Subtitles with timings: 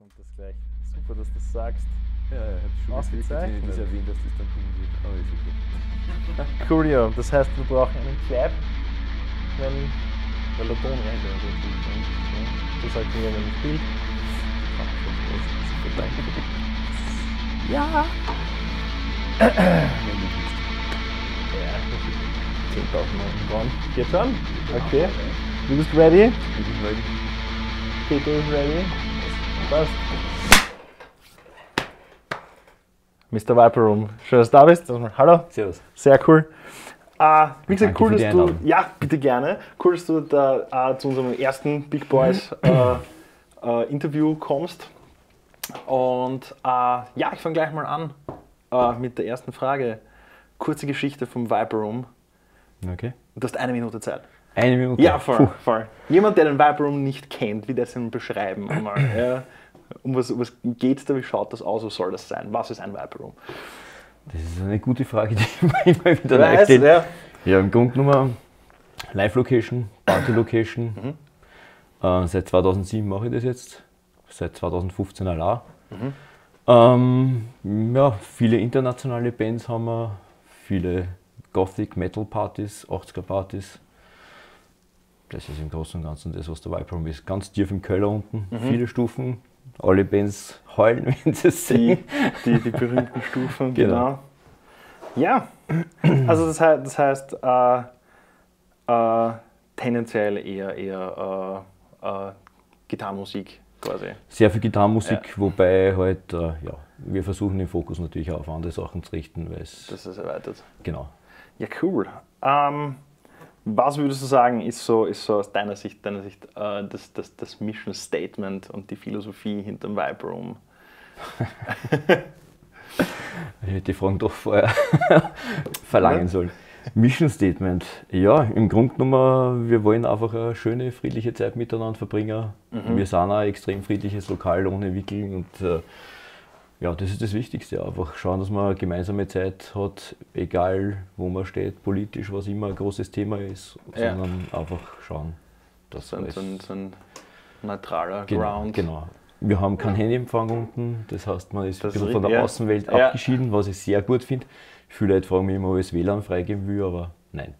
[0.00, 0.56] kommt das gleich.
[0.94, 1.84] Super, dass du das sagst.
[2.30, 3.68] Ja, ja, ich habe schon Ausgezeichnet.
[3.68, 4.88] das erwähnt, dass das dann kommen wird.
[5.04, 6.64] Aber ist okay.
[6.68, 8.50] Coolio, das heißt, wir brauchen einen Clap,
[9.58, 9.76] wenn,
[10.56, 11.20] weil der Ton rennt.
[11.20, 11.36] ja,
[12.80, 13.80] das sagst mir, ich Bild.
[17.68, 18.06] Ja!
[19.38, 19.48] Ja,
[21.90, 22.24] das ist
[22.88, 22.96] 10.000
[23.52, 23.68] Euro.
[23.94, 24.28] Geht schon?
[24.86, 25.08] Okay.
[25.68, 26.24] Du bist ready?
[26.24, 27.04] Ich bin ready.
[28.08, 29.09] Peter ist ready.
[29.70, 29.90] Passt.
[33.30, 33.56] Mr.
[33.56, 34.90] Viper Room, schön, dass du da bist.
[35.16, 35.44] Hallo.
[35.50, 35.80] Servus.
[35.94, 36.48] Sehr cool.
[37.20, 38.50] Äh, wie gesagt, Danke cool, dass du.
[38.64, 39.58] Ja, bitte gerne.
[39.82, 42.94] Cool, dass du da äh, zu unserem ersten Big Boys äh,
[43.62, 44.90] äh, Interview kommst.
[45.86, 48.12] Und äh, ja, ich fange gleich mal an
[48.72, 50.00] äh, mit der ersten Frage.
[50.58, 52.06] Kurze Geschichte vom Viper Room.
[52.92, 53.12] Okay.
[53.36, 54.22] Du hast eine Minute Zeit.
[54.56, 55.00] Eine Minute.
[55.00, 55.86] Ja, voll, voll.
[56.08, 58.96] Jemand, der den Viper Room nicht kennt, wie das denn beschreiben einmal.
[59.16, 59.42] ja.
[60.02, 61.14] Um was, um was geht es da?
[61.16, 61.84] Wie schaut das aus?
[61.84, 62.48] Was soll das sein?
[62.50, 63.32] Was ist ein Viper Room?
[64.32, 67.04] Das ist eine gute Frage, die ich mir immer wieder Weiß, ja.
[67.44, 68.36] Ja, im Grunde genommen
[69.12, 71.16] Live-Location, Party-Location.
[72.00, 72.06] Mhm.
[72.06, 73.82] Äh, seit 2007 mache ich das jetzt.
[74.28, 75.60] Seit 2015 allein.
[75.90, 76.12] Mhm.
[76.66, 80.18] Ähm, ja, viele internationale Bands haben wir,
[80.64, 81.08] viele
[81.52, 83.80] Gothic-Metal-Partys, 80er-Partys.
[85.30, 87.26] Das ist im Großen und Ganzen das, was der Vibe Room ist.
[87.26, 88.58] Ganz tief im Keller unten, Mhm.
[88.68, 89.38] viele Stufen.
[89.78, 92.04] Alle Bands heulen, wenn sie es Die, sehen.
[92.44, 93.94] die, die berühmten Stufen, Genau.
[93.96, 94.18] genau.
[95.16, 95.48] Ja,
[96.28, 97.82] also das heißt, das heißt äh,
[98.86, 99.32] äh,
[99.76, 101.64] tendenziell eher, eher
[102.02, 102.32] äh, äh,
[102.88, 104.06] Gitarrenmusik quasi.
[104.28, 108.70] Sehr viel Gitarrenmusik, wobei halt, äh, ja, wir versuchen den Fokus natürlich auch auf andere
[108.72, 110.62] Sachen zu richten, weil es, Das ist erweitert.
[110.82, 111.08] genau.
[111.58, 112.06] Ja, cool.
[112.42, 112.96] Ähm,
[113.64, 117.12] was würdest du sagen, ist so, ist so aus deiner Sicht, deiner Sicht äh, das,
[117.12, 120.56] das, das Mission Statement und die Philosophie hinterm Vibe Room?
[123.62, 124.72] Ich hätte die Fragen doch vorher
[125.84, 126.50] verlangen sollen.
[126.94, 127.84] Mission Statement.
[128.10, 132.50] Ja, im Grunde genommen, wir wollen einfach eine schöne, friedliche Zeit miteinander verbringen.
[132.70, 135.80] Wir sind ein extrem friedliches Lokal ohne Wickeln und äh,
[136.80, 137.84] ja, das ist das Wichtigste.
[137.84, 142.74] Einfach schauen, dass man gemeinsame Zeit hat, egal wo man steht, politisch, was immer ein
[142.74, 144.16] großes Thema ist, Ja.
[144.16, 145.34] sondern einfach schauen,
[145.90, 146.92] dass So so ein, so ein
[147.62, 148.74] neutraler Genau, Ground.
[148.74, 149.08] genau.
[149.42, 152.42] Wir haben keinen Handyempfang unten, das heißt, man ist Das ein bisschen von der ja.
[152.42, 153.06] Außenwelt Ja.
[153.06, 154.46] abgeschieden, was ich sehr gut finde.
[154.88, 157.54] Viele Leute fragen mich immer, ob ich das WLAN freigeben will, aber nein.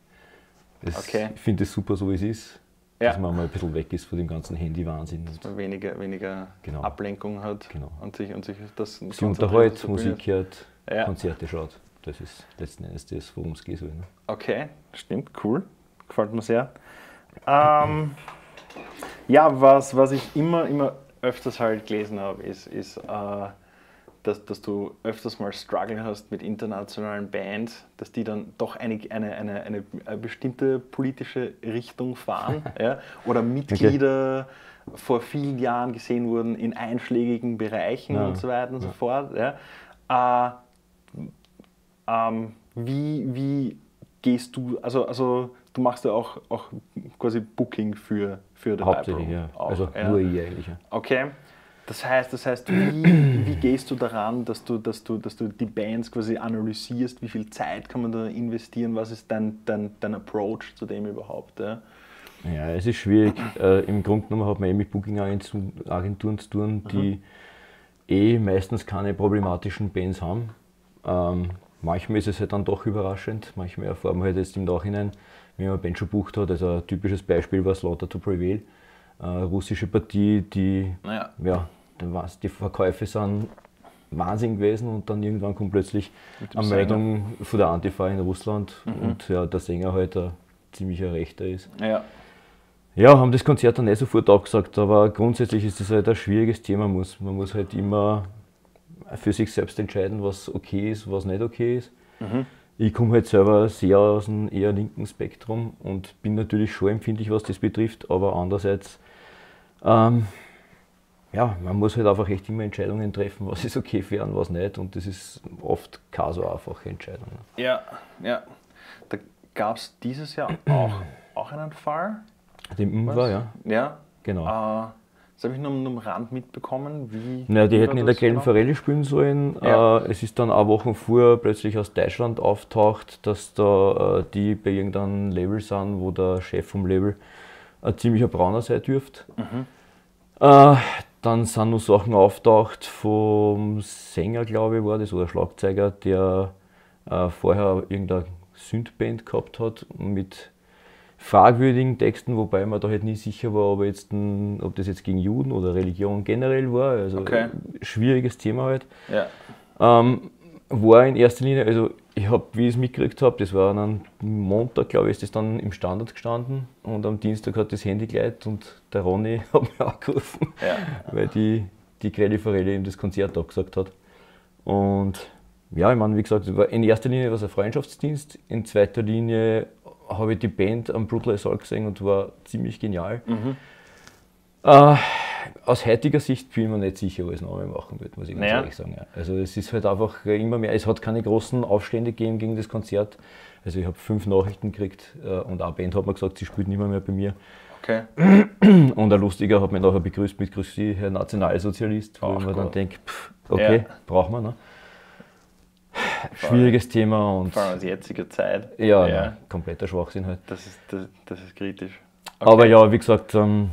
[0.83, 1.31] Das, Okay.
[1.35, 2.61] Ich finde es super, so wie es ist,
[3.01, 3.09] Ja.
[3.09, 5.25] dass man mal ein bisschen weg ist von dem ganzen Handy-Wahnsinn.
[5.25, 6.83] Dass man weniger, weniger Genau.
[6.83, 7.91] Ablenkung hat Genau.
[8.01, 9.89] und sich, und sich das Sie unterhält.
[9.89, 11.05] Musik hört, Ja.
[11.05, 11.81] Konzerte schaut.
[12.03, 13.81] Das ist letzten Endes das, worum es geht.
[13.81, 13.91] Ne?
[14.27, 15.63] Okay, stimmt, cool.
[16.09, 16.73] Gefällt mir sehr.
[17.47, 18.15] Ähm,
[19.29, 23.49] ja, was, was ich immer, immer öfters halt gelesen habe, ist, ist äh,
[24.23, 29.01] dass, dass du öfters mal Struggle hast mit internationalen Bands, dass die dann doch eine,
[29.11, 29.83] eine, eine, eine,
[30.19, 32.99] bestimmte politische Richtung fahren ja?
[33.25, 34.49] oder Mitglieder
[34.95, 38.27] vor vielen Jahren gesehen wurden in einschlägigen Bereichen Ja.
[38.27, 39.35] und so weiter und so fort.
[39.37, 39.59] Ja?
[40.09, 41.21] Äh,
[42.07, 43.77] ähm, wie, wie
[44.23, 46.67] gehst du, also, also du machst ja auch, auch
[47.19, 49.49] quasi Booking für, für den Hauptsächlich, Vibe ja.
[49.55, 50.09] Auch, also ja.
[50.09, 50.67] nur ich eigentlich.
[50.67, 50.79] Ja.
[50.91, 51.31] Okay.
[51.91, 53.03] Das heißt, das heißt wie,
[53.47, 57.21] wie gehst du daran, dass du, dass, du, dass du die Bands quasi analysierst?
[57.21, 58.95] Wie viel Zeit kann man da investieren?
[58.95, 61.59] Was ist dein, dein, dein Approach zu dem überhaupt?
[61.59, 61.83] Ja?
[62.45, 63.35] Ja, es ist schwierig.
[63.59, 67.21] Äh, Im Grunde genommen hat man eh mit Booking-Agenturen zu tun, die
[68.09, 70.51] eh meistens keine problematischen Bands haben.
[71.05, 71.51] Ähm,
[71.83, 73.53] manchmal ist es halt dann doch überraschend.
[73.57, 75.11] Manchmal erfahren wir halt jetzt im Nachhinein,
[75.57, 76.53] wenn man eine Band schon bucht hat.
[76.53, 78.63] Also ein typisches Beispiel war Slaughter to Prevail.
[79.19, 81.31] Äh, russische Partie, die, Naja.
[81.45, 81.69] ja,
[82.01, 83.49] dann war's, die Verkäufe sind
[84.11, 86.11] Wahnsinn gewesen und dann irgendwann kommt plötzlich
[86.55, 86.77] eine Sänger.
[86.77, 90.33] Meldung von der Antifa in Russland und ja, der Sänger halt ein
[90.73, 91.69] ziemlicher Rechter ist.
[91.81, 92.05] Ja.
[92.97, 96.61] Ja, haben das Konzert dann nicht sofort abgesagt, aber grundsätzlich ist das halt ein schwieriges
[96.61, 96.89] Thema.
[96.89, 98.25] Man muss, man muss halt immer
[99.15, 101.93] für sich selbst entscheiden, was okay ist, was nicht okay ist.
[102.79, 107.31] Ich komme halt selber sehr aus dem eher linken Spektrum und bin natürlich schon empfindlich,
[107.31, 108.99] was das betrifft, aber andererseits,
[109.85, 110.27] ähm,
[111.33, 114.51] ja, man muss halt einfach echt immer Entscheidungen treffen, was ist okay für einen, was
[114.51, 117.29] nicht und das ist oft keine so einfache Entscheidung.
[117.57, 117.81] Ja,
[118.23, 118.43] ja.
[119.09, 119.19] Da
[119.55, 120.93] gab es dieses Jahr auch,
[121.35, 122.17] auch einen Fall.
[122.79, 123.97] Dem war, ja, Ja.
[124.23, 124.47] genau.
[124.47, 124.89] Äh,
[125.37, 127.11] das habe ich nur, am Rand mitbekommen.
[127.11, 128.45] Wie, Na, die hätten in der Gelben genau?
[128.45, 129.57] Forelle spielen sollen.
[129.63, 129.99] Ja.
[130.01, 134.55] Äh, es ist dann eine Woche vorher plötzlich aus Deutschland auftaucht, dass da äh, die
[134.55, 137.17] bei irgendeinem Label sind, wo der Chef vom Label
[137.81, 139.23] ein ziemlicher Brauner sein dürfte.
[139.37, 139.67] Mhm.
[140.41, 140.77] Äh,
[141.23, 146.55] dann sind noch Sachen auftaucht vom Sänger, glaube ich, war das, oder Schlagzeuger, der
[147.11, 148.25] äh, vorher irgendeine
[148.55, 150.51] Synthband gehabt hat mit
[151.19, 155.19] fragwürdigen Texten, wobei man da halt nie sicher war, ob, jetzt ob das jetzt gegen
[155.19, 156.93] Juden oder Religion generell war.
[156.93, 157.49] Also Okay.
[157.83, 158.87] schwieriges Thema halt.
[159.09, 159.27] Ja.
[159.79, 160.31] Ähm,
[160.71, 164.03] war in erster Linie, also ich habe, wie ich es mitgekriegt habe, das war dann
[164.21, 167.85] am Montag, glaube ich, ist das dann im Standard gestanden und am Dienstag hat das
[167.85, 170.77] Handy geleitet und der Ronny hat mich angerufen, Ja.
[171.13, 171.65] weil die,
[172.03, 173.93] die Grelli Forelli ihm das Konzert abgesagt hat.
[174.65, 175.29] Und
[175.73, 179.67] ja, ich meine, wie gesagt, in erster Linie war es ein Freundschaftsdienst, in zweiter Linie
[180.09, 183.23] habe ich die Band am Brutal Assault gesehen und war ziemlich genial.
[183.27, 183.57] Mhm.
[184.63, 184.97] Äh,
[185.65, 188.47] aus heutiger Sicht bin ich mir nicht sicher, was Name machen wird, muss ich ganz
[188.47, 188.57] Naja.
[188.61, 188.95] ehrlich sagen.
[188.97, 189.07] Ja.
[189.15, 192.69] Also es ist halt einfach immer mehr, es hat keine großen Aufstände gegeben gegen das
[192.69, 193.19] Konzert.
[193.65, 196.69] Also ich habe fünf Nachrichten gekriegt äh, und eine Band hat mir gesagt, sie spielt
[196.69, 197.35] nicht mehr, bei mir.
[197.83, 198.03] Okay.
[198.95, 202.45] Und ein Lustiger hat mich nachher begrüßt mit Grüß Sie, Herr Nationalsozialist, wo Ach ich
[202.47, 202.97] mir dann denke,
[203.49, 203.95] okay, Ja.
[204.07, 204.41] brauchen wir.
[204.43, 204.55] Ne?
[206.35, 208.79] Schwieriges Thema und Vor allem aus jetziger Zeit.
[208.79, 209.21] ja, ja.
[209.23, 210.41] nein, kompletter Schwachsinn halt.
[210.47, 211.99] Das, ist, das, das ist kritisch.
[212.39, 213.71] Aber ja, wie gesagt, ähm,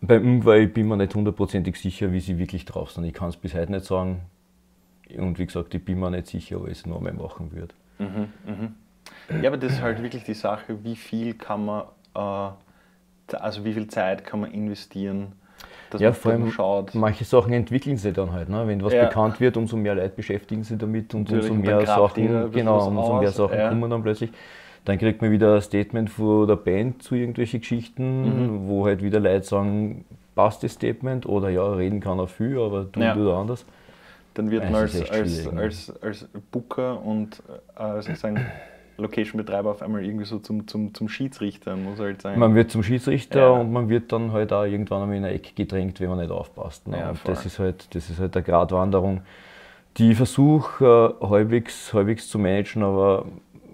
[0.00, 3.04] beim ich bin mir nicht hundertprozentig sicher, wie sie wirklich drauf sind.
[3.04, 4.20] Ich kann es bis heute nicht sagen.
[5.16, 7.74] Und wie gesagt, ich bin mir nicht sicher, ob ich es noch mehr machen würde.
[7.98, 9.42] Mhm, mhm.
[9.42, 11.82] Ja, aber das ist halt wirklich die Sache, wie viel kann man,
[12.14, 15.32] äh, also wie viel Zeit kann man investieren,
[15.90, 16.94] dass Ja, man, vor allem schaut.
[16.94, 18.48] manche Sachen entwickeln sich dann halt.
[18.48, 18.66] Ne?
[18.66, 19.06] Wenn was Ja.
[19.06, 23.14] bekannt wird, umso mehr Leute beschäftigen sich damit und Natürlich, umso mehr Sachen, genau, umso
[23.18, 23.68] mehr aus, Sachen ja.
[23.70, 24.30] kommen dann plötzlich.
[24.84, 28.22] Dann kriegt man wieder ein Statement von der Band zu irgendwelchen Geschichten,
[28.62, 28.68] Mhm.
[28.68, 30.04] wo halt wieder Leute sagen,
[30.34, 33.14] passt das Statement oder ja, reden kann er viel, aber tun Ja.
[33.14, 33.66] tut er anders.
[34.34, 35.60] Dann wird man als, als, ne?
[35.60, 37.42] als, als Booker und
[37.76, 38.38] äh, sozusagen
[38.96, 42.38] Location-Betreiber auf einmal irgendwie so zum, zum, zum Schiedsrichter, muss halt sein.
[42.38, 43.48] Man wird zum Schiedsrichter Ja.
[43.50, 46.30] und man wird dann halt auch irgendwann einmal in eine Ecke gedrängt, wenn man nicht
[46.30, 46.88] aufpasst.
[46.88, 46.98] Ne?
[46.98, 47.34] Ja, und voll.
[47.34, 49.20] das ist halt, das ist halt eine Gratwanderung,
[49.96, 53.24] die ich versuche äh, halbwegs, halbwegs zu managen, aber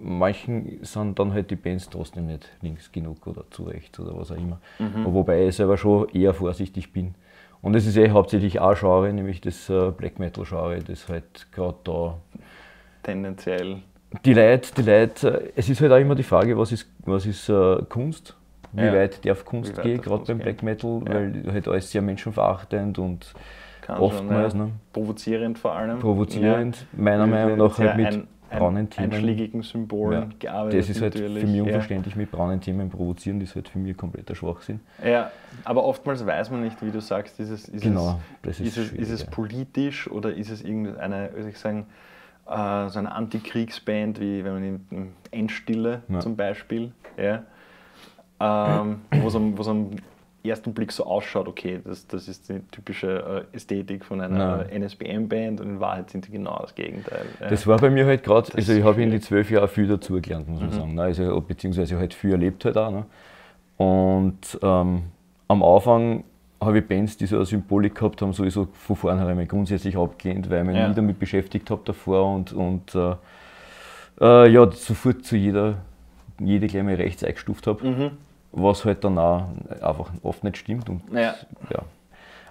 [0.07, 4.31] manchen sind dann halt die Bands trotzdem nicht links genug oder zu rechts oder was
[4.31, 4.59] auch immer.
[4.79, 5.05] Mhm.
[5.13, 7.15] Wobei ich selber schon eher vorsichtig bin.
[7.61, 11.51] Und es ist eh hauptsächlich ein Genre, nämlich das äh, Black Metal Genre, das halt
[11.51, 12.17] gerade da
[13.03, 13.77] Tendenziell.
[14.23, 17.25] die Leute, die Leute, äh, es ist halt auch immer die Frage, was ist, was
[17.25, 18.35] ist äh, Kunst?
[18.71, 18.93] Wie Ja.
[18.93, 20.37] weit darf Kunst weit gehen, gerade beim?
[20.39, 21.13] Black Metal, Ja.
[21.13, 23.33] weil halt alles sehr menschenverachtend und
[23.81, 24.65] Kann oftmals schon, ja.
[24.67, 25.99] ne, Provozierend vor allem.
[25.99, 27.25] provozierend, meiner.
[27.27, 28.27] Meinung nach halt mit ein,
[28.59, 29.11] braunen Themen.
[29.13, 30.29] einschlägigen Symbolen Ja.
[30.39, 30.79] gearbeitet.
[30.79, 31.41] Das ist halt natürlich.
[31.41, 31.63] für mich ja.
[31.63, 34.79] unverständlich, mit braunen Themen provozieren, das ist halt für mich kompletter Schwachsinn.
[35.03, 35.31] Ja,
[35.63, 38.93] aber oftmals weiß man nicht, wie du sagst, ist es, ist Genau, es, ist ist
[38.93, 39.27] ist es ja.
[39.31, 41.85] politisch oder ist es irgendeine, soll ich sagen,
[42.47, 46.19] äh, so eine Antikriegsband, wie wenn man in Endstille Ja.
[46.19, 47.43] zum Beispiel, ja,
[48.39, 49.91] ähm, wo es am
[50.49, 54.65] ersten Blick so ausschaut, okay, das, das ist die typische äh, Ästhetik von einer.
[54.71, 57.25] NSBM-Band und in Wahrheit sind die genau das Gegenteil.
[57.39, 57.47] Ja.
[57.49, 60.47] Das war bei mir halt gerade, also ich habe in die zwölf Jahre viel dazugelernt,
[60.47, 60.93] muss man sagen.
[60.95, 61.01] ne?
[61.03, 62.91] Also, beziehungsweise halt viel erlebt halt auch.
[62.91, 63.05] Ne?
[63.77, 65.03] Und ähm,
[65.47, 66.23] am Anfang
[66.61, 70.61] habe ich Bands, die so eine Symbolik gehabt haben, sowieso von vornherein grundsätzlich abgelehnt, weil
[70.61, 70.87] ich mich Ja.
[70.87, 73.15] nie damit beschäftigt habe davor und, und äh,
[74.21, 75.75] äh, ja, sofort zu jeder,
[76.39, 78.11] jede gleich mal rechts eingestuft habe, Mhm.
[78.55, 79.47] Was halt dann auch
[79.81, 80.89] einfach oft nicht stimmt.
[80.89, 81.35] Und, Ja.
[81.69, 81.83] ja.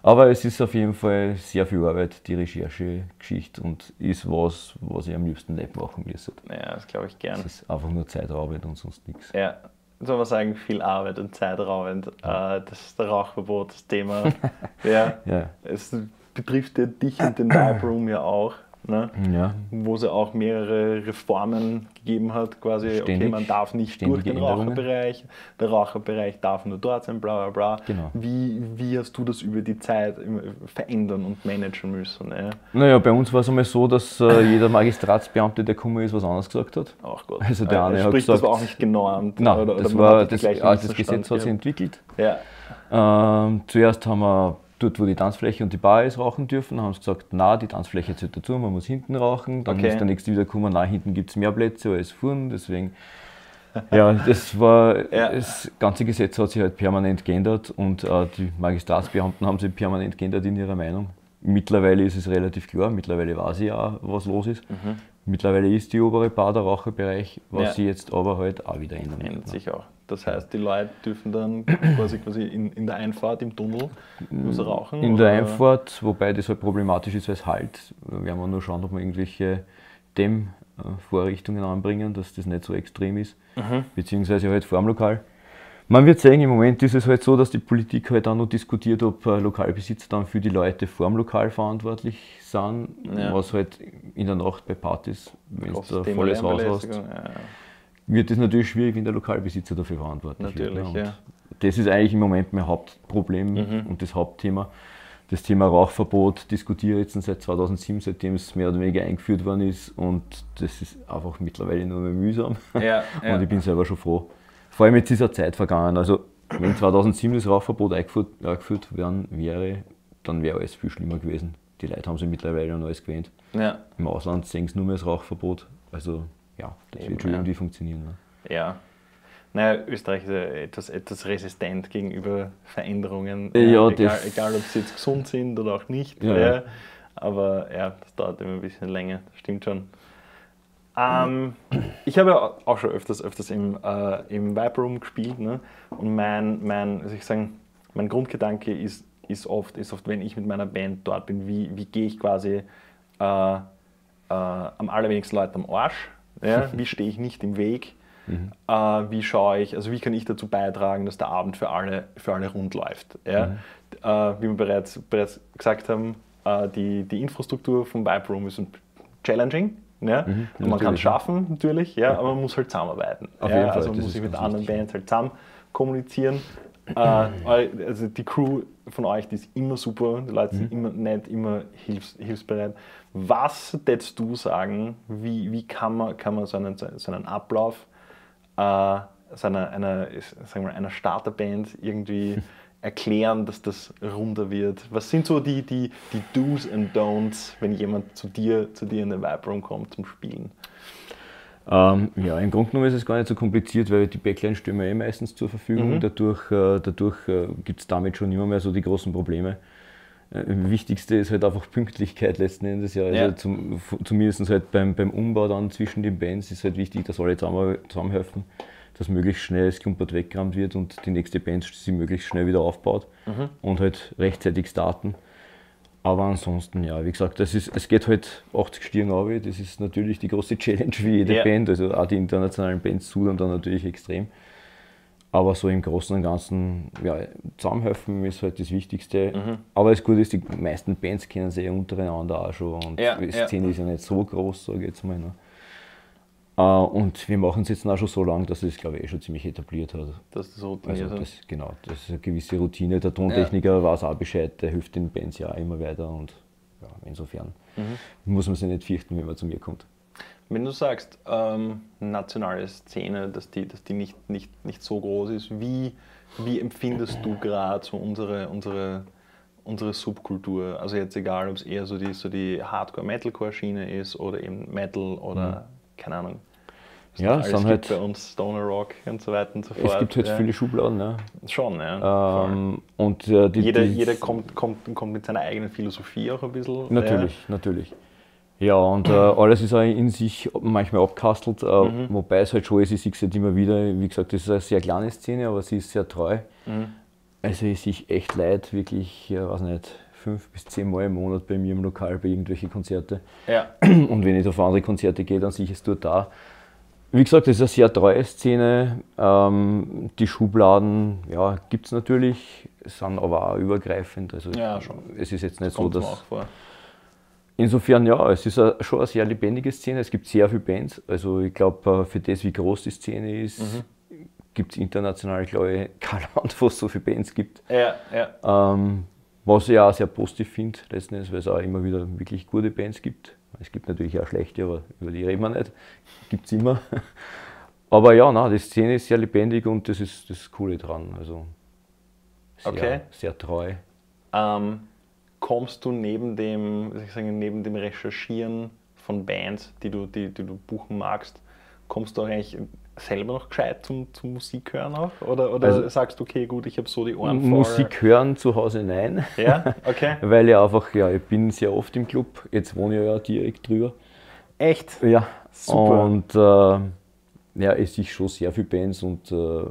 [0.03, 5.07] Aber es ist auf jeden Fall sehr viel Arbeit, die Recherche-Geschichte und ist was, was
[5.07, 6.33] ich am liebsten nicht machen müsste.
[6.51, 7.41] ja, das glaube ich gern.
[7.41, 9.33] Es ist einfach nur Zeitarbeit und sonst nichts.
[9.33, 9.57] Ja,
[10.01, 12.09] soll man sagen, viel Arbeit und zeitraubend.
[12.09, 14.25] Äh, das ist der Rauchverbot, das Thema.
[14.85, 15.97] ja, Ja, es
[16.35, 18.55] betrifft ja dich und den Vibe Room ja auch.
[18.87, 19.11] Ne?
[19.33, 19.55] ja.
[19.71, 24.23] Wo es ja auch mehrere Reformen gegeben hat, quasi, okay, Ständig- man darf nicht durch
[24.23, 24.37] den.
[24.37, 25.25] Raucherbereich,
[25.59, 27.85] der Raucherbereich darf nur dort sein, bla bla bla.
[27.87, 28.11] Genau.
[28.13, 32.31] Wie, wie hast du das über die Zeit immer verändern und managen müssen?
[32.31, 32.51] Ja?
[32.75, 36.23] Naja, bei uns war es einmal so, dass äh, jeder Magistratsbeamte, der gekommen ist, was
[36.23, 36.95] anderes gesagt hat.
[37.03, 37.41] Auch gut.
[37.41, 39.41] Also der eine hat Sprich, das gesagt- war auch nicht genormt.
[39.41, 42.01] Nein, oder, das, oder war, hat das, gleichen ah, das Gesetz hat sich entwickelt.
[42.19, 42.37] Ja,
[42.93, 46.81] Ähm, zuerst haben wir dort, wo die Tanzfläche und die Bar ist, rauchen dürfen.
[46.81, 49.65] Haben sie gesagt, na, die Tanzfläche zählt dazu, man muss hinten rauchen.
[49.65, 49.89] Dann Okay.
[49.89, 52.51] ist der nächste wieder gekommen, na, hinten gibt es mehr Plätze als vorn.
[52.51, 52.93] Deswegen,
[53.91, 55.33] ja, das war, Ja.
[55.33, 60.17] das ganze Gesetz hat sich halt permanent geändert und äh, die Magistratsbeamten haben sich permanent
[60.17, 61.09] geändert in ihrer Meinung.
[61.41, 64.63] Mittlerweile ist es relativ klar, mittlerweile weiß ich auch, was los ist.
[65.27, 67.65] Mittlerweile ist die obere Bar der Raucherbereich, was Mhm.
[67.67, 67.73] Ja.
[67.73, 69.21] sie jetzt aber halt auch wieder ändern.
[69.21, 69.51] ändert ne?
[69.53, 69.85] sich auch.
[70.07, 73.89] Das heißt, die Leute dürfen dann quasi, quasi in, in der Einfahrt im Tunnel
[74.59, 75.03] rauchen?
[75.03, 75.39] In der oder?
[75.39, 79.01] Einfahrt, wobei das halt problematisch ist, weil es halt, werden wir nur schauen, ob wir
[79.01, 79.65] irgendwelche
[80.19, 83.85] Dämmvorrichtungen anbringen, dass das nicht so extrem ist, Mhm.
[83.95, 85.21] beziehungsweise halt vor dem Lokal.
[85.87, 88.47] Man wird sehen, im Moment ist es halt so, dass die Politik halt auch noch
[88.49, 93.35] diskutiert, ob äh, Lokalbesitzer dann für die Leute vorm Lokal verantwortlich sind, Ja.
[93.35, 93.79] was halt
[94.15, 97.31] in der Nacht bei Partys, wenn du Thema volles Haus hast, ja,
[98.07, 100.93] wird es natürlich schwierig, wenn der Lokalbesitzer dafür verantwortlich Natürlich, wird.
[100.93, 101.03] ne?
[101.05, 101.15] Ja.
[101.61, 103.87] Das ist eigentlich im Moment mein Hauptproblem Mhm.
[103.89, 104.71] und das Hauptthema.
[105.31, 109.63] Das Thema Rauchverbot diskutiere ich jetzt seit 2007, seitdem es mehr oder weniger eingeführt worden
[109.63, 110.23] ist und
[110.61, 112.57] das ist einfach mittlerweile nur mehr mühsam.
[112.75, 113.03] Ja, ja.
[113.35, 114.31] Und ich bin selber schon froh.
[114.71, 115.97] Vor allem jetzt ist ja Zeit vergangen.
[115.97, 119.79] Also wenn 2007 das Rauchverbot eingeführt, eingeführt worden wäre,
[120.25, 121.55] dann wäre alles viel schlimmer gewesen.
[121.81, 123.31] Die Leute haben sich mittlerweile an alles gewöhnt.
[123.55, 123.79] ja.
[123.97, 125.67] Im Ausland sehen sie nur mehr das Rauchverbot.
[125.91, 126.25] Also
[126.59, 127.37] ja, das wird schon ja.
[127.39, 128.05] irgendwie funktionieren.
[128.05, 128.55] Ne?
[128.55, 128.77] Ja.
[129.53, 133.53] Naja, Österreich ist ja etwas, etwas resistent gegenüber Veränderungen.
[133.55, 136.23] Ja, egal, egal, ob sie jetzt gesund sind oder auch nicht.
[136.23, 136.63] Ja, Ja, ja.
[137.15, 139.89] Aber ja, das dauert immer ein bisschen länger, das stimmt schon.
[140.97, 141.55] Ähm,
[142.05, 145.39] ich habe ja auch schon öfters, öfters im, äh, im Vibe Room gespielt.
[145.39, 145.61] Ne?
[145.91, 147.61] Und mein, mein, also ich sagen,
[147.95, 151.71] mein Grundgedanke ist, ist, oft, ist oft, wenn ich mit meiner Band dort bin, wie,
[151.75, 152.63] wie gehe ich quasi
[153.21, 153.61] äh, äh,
[154.29, 156.11] am allerwenigsten Leuten am Arsch?
[156.43, 156.71] Ja?
[156.77, 157.95] Wie stehe ich nicht im Weg?
[158.27, 158.73] Äh,
[159.11, 162.33] wie schaue ich, also wie kann ich dazu beitragen, dass der Abend für alle, für
[162.33, 163.19] alle rund läuft?
[163.27, 163.57] Ja?
[164.03, 168.59] Äh, wie wir bereits, bereits gesagt haben, äh, die, die Infrastruktur vom Vibe Room ist
[168.59, 168.69] ein
[169.23, 169.77] challenging.
[170.01, 170.27] Ja?
[170.59, 173.29] Und man kann es schaffen, natürlich, ja, aber man muss halt zusammenarbeiten.
[173.41, 173.57] Auf ja?
[173.57, 174.75] jeden Fall, Also man muss sich mit anderen ja.
[174.75, 175.31] Bands halt zusammen
[175.73, 176.41] kommunizieren.
[176.87, 180.59] Äh, also die Crew von euch, die ist immer super, die Leute Mhm.
[180.59, 182.75] sind immer nett, immer hilfs, hilfsbereit.
[183.13, 187.87] Was würdest du sagen, wie, wie kann, man, kann man so einen, so einen Ablauf
[188.57, 188.99] äh,
[189.37, 190.09] so einer, einer,
[190.47, 192.39] sagen wir, einer Starterband irgendwie
[192.83, 194.87] erklären, dass das runder wird?
[194.91, 199.03] Was sind so die, die, die Do's and Don'ts, wenn jemand zu dir, zu dir
[199.03, 200.51] in den Vibe Room kommt zum Spielen?
[201.71, 204.79] Ähm, ja, im Grunde genommen ist es gar nicht so kompliziert, weil die Backline stellen
[204.79, 205.95] wir eh meistens zur Verfügung.
[205.95, 206.01] Mhm.
[206.01, 209.57] Dadurch, äh, dadurch äh, gibt es damit schon immer mehr so die großen Probleme.
[210.31, 212.95] Äh, das Wichtigste ist halt einfach Pünktlichkeit letzten Endes.
[212.95, 213.05] Ja.
[213.05, 213.35] Also Ja.
[213.37, 217.37] zum, zumindest halt beim, beim Umbau dann zwischen den Bands ist halt wichtig, dass alle
[217.37, 218.45] zusammen, zusammenhelfen,
[218.99, 222.61] dass möglichst schnell das Klumpert weggerammt wird und die nächste Band sie möglichst schnell wieder
[222.61, 223.49] aufbaut Mhm.
[223.63, 225.15] und halt rechtzeitig starten.
[226.05, 229.41] Aber ansonsten, ja, wie gesagt, das ist, es geht halt 80 Stirn runter.
[229.41, 231.45] Das ist natürlich die große Challenge wie jede Ja.
[231.45, 231.69] Band.
[231.71, 234.29] Also auch die internationalen Bands sudern dann natürlich extrem.
[235.33, 237.17] Aber so im Großen und Ganzen, ja,
[237.57, 239.33] zusammenhelfen ist halt das Wichtigste.
[239.35, 239.59] Mhm.
[239.75, 242.85] Aber das Gute ist, die meisten Bands kennen sich ja untereinander auch schon.
[242.85, 243.49] Und Ja, die ja.
[243.49, 245.19] Szene ist ja nicht so groß, sage ich jetzt mal.
[245.19, 245.33] Ne?
[246.57, 249.09] Äh, Und wir machen es jetzt auch schon so lange, dass es, glaube ich, eh
[249.09, 250.01] schon ziemlich etabliert hat.
[250.01, 253.01] Dass das so Also das, genau, das ist eine gewisse Routine.
[253.01, 256.33] Der Tontechniker weiß auch Bescheid, der hilft den Bands ja auch immer weiter und
[256.81, 257.99] ja, insofern Mhm.
[258.25, 259.85] muss man sich nicht fürchten, wenn man zu mir kommt.
[260.49, 265.31] Wenn du sagst, ähm, nationale Szene, dass die, dass die nicht, nicht, nicht so groß
[265.31, 265.93] ist, wie,
[266.37, 269.05] wie empfindest du gerade so unsere, unsere,
[269.65, 270.79] unsere Subkultur?
[270.81, 275.15] Also jetzt egal, ob es eher so die, so die Hardcore-Metalcore-Schiene ist oder eben Metal
[275.19, 276.41] oder keine Ahnung.
[277.17, 279.87] Ja, es sind halt- bei uns Stoner Rock und so weiter und so fort.
[279.93, 280.37] Es gibt halt ja.
[280.37, 280.99] viele Schubladen.
[280.99, 281.17] Ja.
[281.47, 282.45] Schon, ja.
[282.47, 286.43] Ähm, und äh, die, jeder die, jeder kommt, kommt, kommt mit seiner eigenen Philosophie auch
[286.43, 286.93] ein bisschen.
[286.93, 287.93] Natürlich, natürlich.
[288.59, 292.07] Ja, und äh, alles ist auch in sich manchmal abkastelt, äh, Mhm.
[292.11, 294.51] wobei es halt schon ist, ich sehe es halt immer wieder, wie gesagt, das ist
[294.51, 296.39] eine sehr kleine Szene, aber sie ist sehr treu.
[296.67, 296.73] Ja.
[296.73, 296.87] Mhm.
[297.43, 299.95] Also ich sehe echt leid, wirklich, ja, weiß nicht,
[300.25, 303.21] fünf bis zehn Mal im Monat bei mir im Lokal bei irgendwelchen Konzerte.
[303.47, 303.67] ja.
[303.83, 306.29] Und wenn ich auf andere Konzerte gehe, dann sehe ich es dort da.
[307.13, 309.01] Wie gesagt, das ist eine sehr treue Szene.
[309.19, 314.35] Ähm, die Schubladen ja, gibt es natürlich, sind aber auch übergreifend.
[314.35, 314.99] Also Ja, schon.
[315.17, 316.47] es ist jetzt nicht so, Kommt mir dass.
[317.57, 320.01] Insofern ja, es ist eine, schon eine sehr lebendige Szene.
[320.01, 321.01] Es gibt sehr viele Bands.
[321.07, 323.85] Also ich glaube, für das, wie groß die Szene ist, Mhm.
[324.55, 327.63] gibt es international, glaube ich, kein Land, wo es so viele Bands gibt.
[327.69, 328.73] Ja, ja.
[328.75, 329.05] Ähm,
[329.45, 332.71] was ich auch sehr positiv finde, letzten Endes, weil es auch immer wieder wirklich gute
[332.71, 333.37] Bands gibt.
[333.61, 335.73] Es gibt natürlich auch schlechte, aber über die reden wir nicht.
[336.29, 336.81] Gibt es immer.
[337.91, 341.15] Aber ja, nein, die Szene ist sehr lebendig und das ist das Coole dran.
[341.19, 341.47] Also
[342.59, 343.01] sehr, Okay.
[343.11, 343.75] sehr treu.
[344.33, 344.89] Ähm,
[345.41, 350.45] kommst du neben dem, ich sagen, neben dem Recherchieren von Bands, die du, die, die
[350.45, 351.41] du buchen magst,
[351.89, 352.59] kommst du auch eigentlich
[352.97, 355.11] selber noch gescheit zum, zum Musik hören auch?
[355.21, 357.51] Oder, oder Also- sagst du, okay, gut, ich habe so die Ohren voll?
[357.51, 360.17] Musik hören zu Hause nein, Ja, okay.
[360.23, 362.49] weil ich einfach, ja, ich bin sehr oft im Club.
[362.53, 363.93] Jetzt wohne ich ja direkt drüber.
[364.59, 365.03] Echt?
[365.03, 366.05] Ja, Super.
[366.05, 369.63] Und äh, ja, es ist schon sehr viele Bands und äh,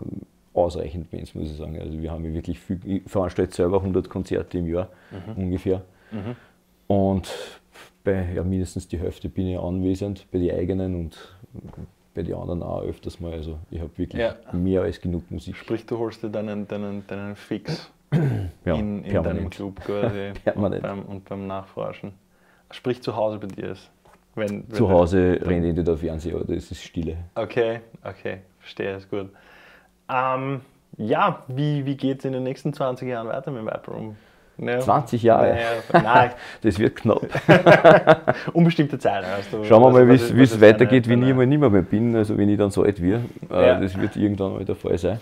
[0.53, 1.79] ausreichend Bands, muss ich sagen.
[1.79, 4.89] Also wir haben ja wirklich viel, ich veranstalte selber 100 Konzerte im Jahr
[5.35, 5.81] ungefähr.
[6.87, 7.29] Und
[8.03, 11.17] bei ja, mindestens die Hälfte bin ich anwesend, bei den eigenen und
[12.13, 13.34] bei den anderen auch öfters mal.
[13.34, 14.36] Also ich habe wirklich Ja.
[14.51, 15.55] mehr als genug Musik.
[15.55, 17.91] Sprich, du holst dir deinen, deinen, deinen Fix
[18.65, 19.50] Ja, in, in deinem.
[19.50, 20.32] Club quasi.
[20.55, 22.13] Und, beim, und beim Nachforschen.
[22.72, 23.89] Sprich, zu Hause bei dir ist.
[24.36, 27.17] Wenn, wenn Zu Hause rennt entweder der Fernseher oder es ist Stille.
[27.36, 29.29] Okay, okay, verstehe, ist gut.
[30.10, 30.62] Ähm,
[30.98, 34.15] ja, wie, wie geht es in den nächsten 20 Jahren weiter mit Viper Room?
[34.57, 34.79] Ja.
[34.79, 35.57] 20 Jahre.
[35.91, 36.31] Naja,
[36.62, 37.22] Das wird knapp.
[38.53, 39.24] unbestimmte Zeit.
[39.67, 42.38] Schauen wir mal, wie es- weitergeht, wenn ich deine- mal nicht mehr, mehr bin, also
[42.38, 43.24] wenn ich dann so alt werde.
[43.50, 43.79] Äh, Ja.
[43.79, 45.19] Das wird irgendwann mal der Fall sein.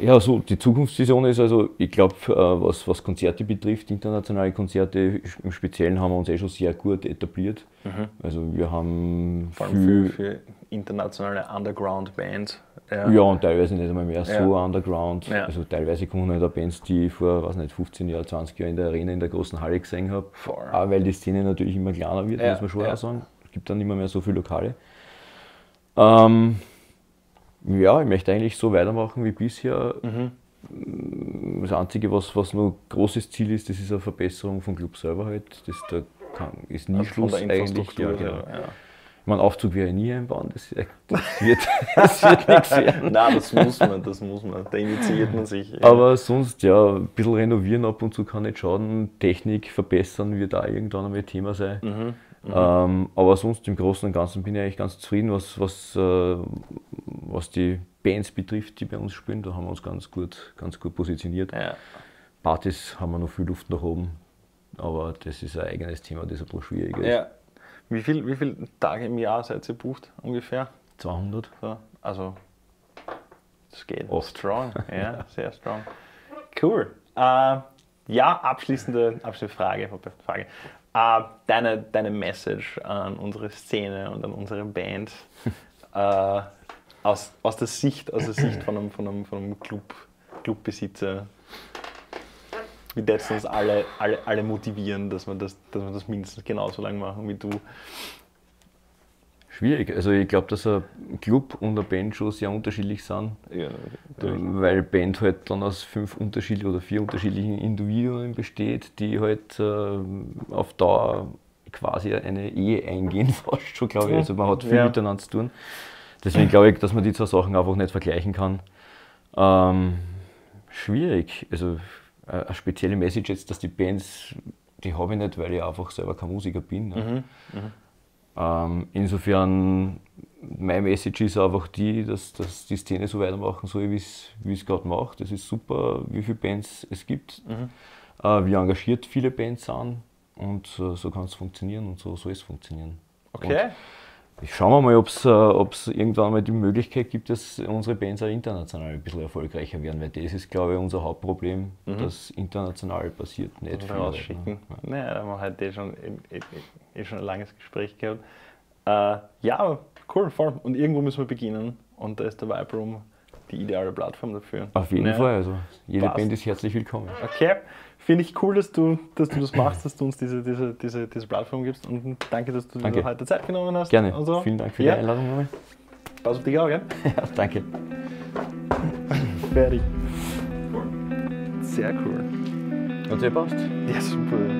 [0.00, 5.50] Ja, so die Zukunftsvision ist also, ich glaube, was, was Konzerte betrifft, internationale Konzerte im
[5.50, 7.64] Speziellen haben wir uns eh schon sehr gut etabliert.
[8.22, 9.52] Also wir haben Mhm.
[9.52, 12.60] Vor allem für, viel, für internationale Underground-Bands.
[12.90, 14.24] Ja und teilweise nicht einmal mehr Ja.
[14.44, 15.28] so underground.
[15.28, 15.44] Ja.
[15.44, 18.70] Also teilweise kommen halt auch Bands, die ich vor, weiß nicht, 15 Jahren, 20 Jahren
[18.70, 20.26] in der Arena in der großen Halle gesehen habe.
[20.72, 22.92] Auch weil die Szene natürlich immer kleiner wird, Ja, muss man schon ja.
[22.92, 23.22] auch sagen.
[23.44, 24.74] Es gibt dann immer mehr so viele Lokale.
[25.96, 26.56] Ähm,
[27.66, 29.94] ja, ich möchte eigentlich so weitermachen wie bisher.
[30.02, 30.32] Mhm.
[31.62, 35.26] Das Einzige, was, was noch großes Ziel ist, das ist eine Verbesserung vom Club selber
[35.26, 35.62] halt.
[35.66, 36.02] Das da
[36.34, 37.98] kann, ist nie Also Schluss eigentlich.
[37.98, 38.42] Ja, genau.
[39.28, 40.74] Meine, Aufzug ich nie einbauen, das,
[41.06, 41.58] das, wird,
[41.94, 43.12] das wird nichts werden.
[43.12, 44.66] Nein, das muss man, das muss man.
[44.70, 45.70] Da initiiert man sich.
[45.70, 45.82] ja.
[45.82, 49.10] Aber sonst, ja, ein bisschen renovieren ab und zu kann nicht schaden.
[49.20, 51.78] Technik verbessern wird da irgendwann einmal Thema sein.
[51.82, 52.14] Mhm.
[52.52, 56.36] Ähm, aber sonst im Großen und Ganzen bin ich eigentlich ganz zufrieden, was, was, äh,
[57.06, 59.42] was die Bands betrifft, die bei uns spielen.
[59.42, 61.52] Da haben wir uns ganz gut, ganz gut positioniert.
[61.52, 61.76] Ja.
[62.42, 64.10] Partys haben wir noch viel Luft nach oben.
[64.76, 67.06] Aber das ist ein eigenes Thema, das ein bisschen schwieriger ist.
[67.06, 67.26] ja.
[67.90, 70.68] Wie, viel, wie viele Tage im Jahr seid ihr bucht ungefähr?
[70.98, 71.50] 200.
[71.60, 72.36] So, also,
[73.70, 74.10] das geht.
[74.10, 74.36] Oft.
[74.36, 75.82] Strong, ja, sehr strong.
[76.60, 76.94] Cool.
[77.16, 77.58] Äh,
[78.08, 79.90] ja, abschließende, abschließende Frage.
[80.24, 80.46] Frage.
[80.94, 85.12] Äh, deine, deine Message an unsere Szene und an unsere Band
[85.94, 86.42] äh,
[87.02, 89.94] aus, aus der Sicht, aus der Sicht von einem, von einem, von einem Club,
[90.42, 91.26] Clubbesitzer.
[92.94, 96.82] Wie das uns alle, alle, alle motivieren, dass wir, das, dass wir das mindestens genauso
[96.82, 97.50] lange machen wie du.
[99.50, 99.90] Schwierig.
[99.94, 100.84] Also ich glaube, dass ein
[101.20, 103.32] Club und eine Band schon sehr unterschiedlich sind.
[103.52, 103.68] Ja,
[104.22, 109.58] Ähm, Weil Band halt dann aus fünf unterschiedlichen oder vier unterschiedlichen Individuen besteht, die halt
[109.58, 111.32] ähm, auf Dauer
[111.72, 114.16] quasi eine Ehe eingehen, fast schon, glaube ich.
[114.18, 114.84] Also man hat viel Ja.
[114.86, 115.50] miteinander zu tun.
[116.24, 118.60] Deswegen glaube ich, dass man die zwei Sachen einfach nicht vergleichen kann.
[119.36, 119.98] Ähm,
[120.70, 121.46] schwierig.
[121.50, 121.78] Also äh,
[122.28, 124.34] eine spezielle Message jetzt, dass die Bands,
[124.84, 126.88] die habe ich nicht, weil ich einfach selber kein Musiker bin.
[126.88, 127.24] Ne?
[128.36, 130.00] Ähm, insofern,
[130.40, 134.64] meine Message ist einfach die, dass, dass die Szene so weitermachen soll, wie es es
[134.64, 135.20] gerade macht.
[135.20, 137.42] Das ist super, wie viele Bands es gibt,
[138.22, 140.02] äh, wie engagiert viele Bands sind
[140.36, 142.98] und äh, so kann es funktionieren und so soll es funktionieren.
[143.32, 143.70] Okay.
[144.40, 148.22] Ich schauen wir mal, ob es äh, irgendwann mal die Möglichkeit gibt, dass unsere Bands
[148.22, 153.10] auch international ein bisschen erfolgreicher werden, weil das ist, glaube ich, unser Hauptproblem, dass international
[153.10, 153.96] passiert nicht viel.
[153.96, 154.58] rausschicken.
[154.82, 155.94] Naja, da haben wir heute eh schon,
[156.30, 156.40] eh, eh,
[157.00, 158.20] eh schon ein langes Gespräch gehabt.
[158.84, 159.78] Äh, ja,
[160.14, 160.54] cool, voll.
[160.62, 161.76] Und irgendwo müssen wir beginnen.
[161.96, 163.02] Und da ist der Vibe Room
[163.50, 164.68] die ideale Plattform dafür.
[164.74, 165.14] Auf jeden Ja.
[165.14, 165.54] Fall, also
[165.86, 166.16] jede Passt.
[166.16, 167.08] Band ist herzlich willkommen.
[167.24, 167.56] Okay,
[168.08, 171.06] finde ich cool, dass du, dass du das machst, dass du uns diese, diese, diese,
[171.06, 171.86] diese Plattform gibst.
[171.86, 173.00] Und danke, dass du Danke.
[173.00, 173.90] dir heute Zeit genommen hast.
[173.90, 174.16] Gerne.
[174.16, 174.40] Und so.
[174.40, 175.48] Vielen Dank für ja, die Einladung nochmal.
[176.22, 176.80] Pass auf dich auch, gell?
[177.04, 177.62] Ja, danke.
[179.52, 179.82] Fertig.
[181.60, 182.24] Sehr cool.
[183.10, 183.56] Hat dir passt?
[183.92, 184.57] Ja, super.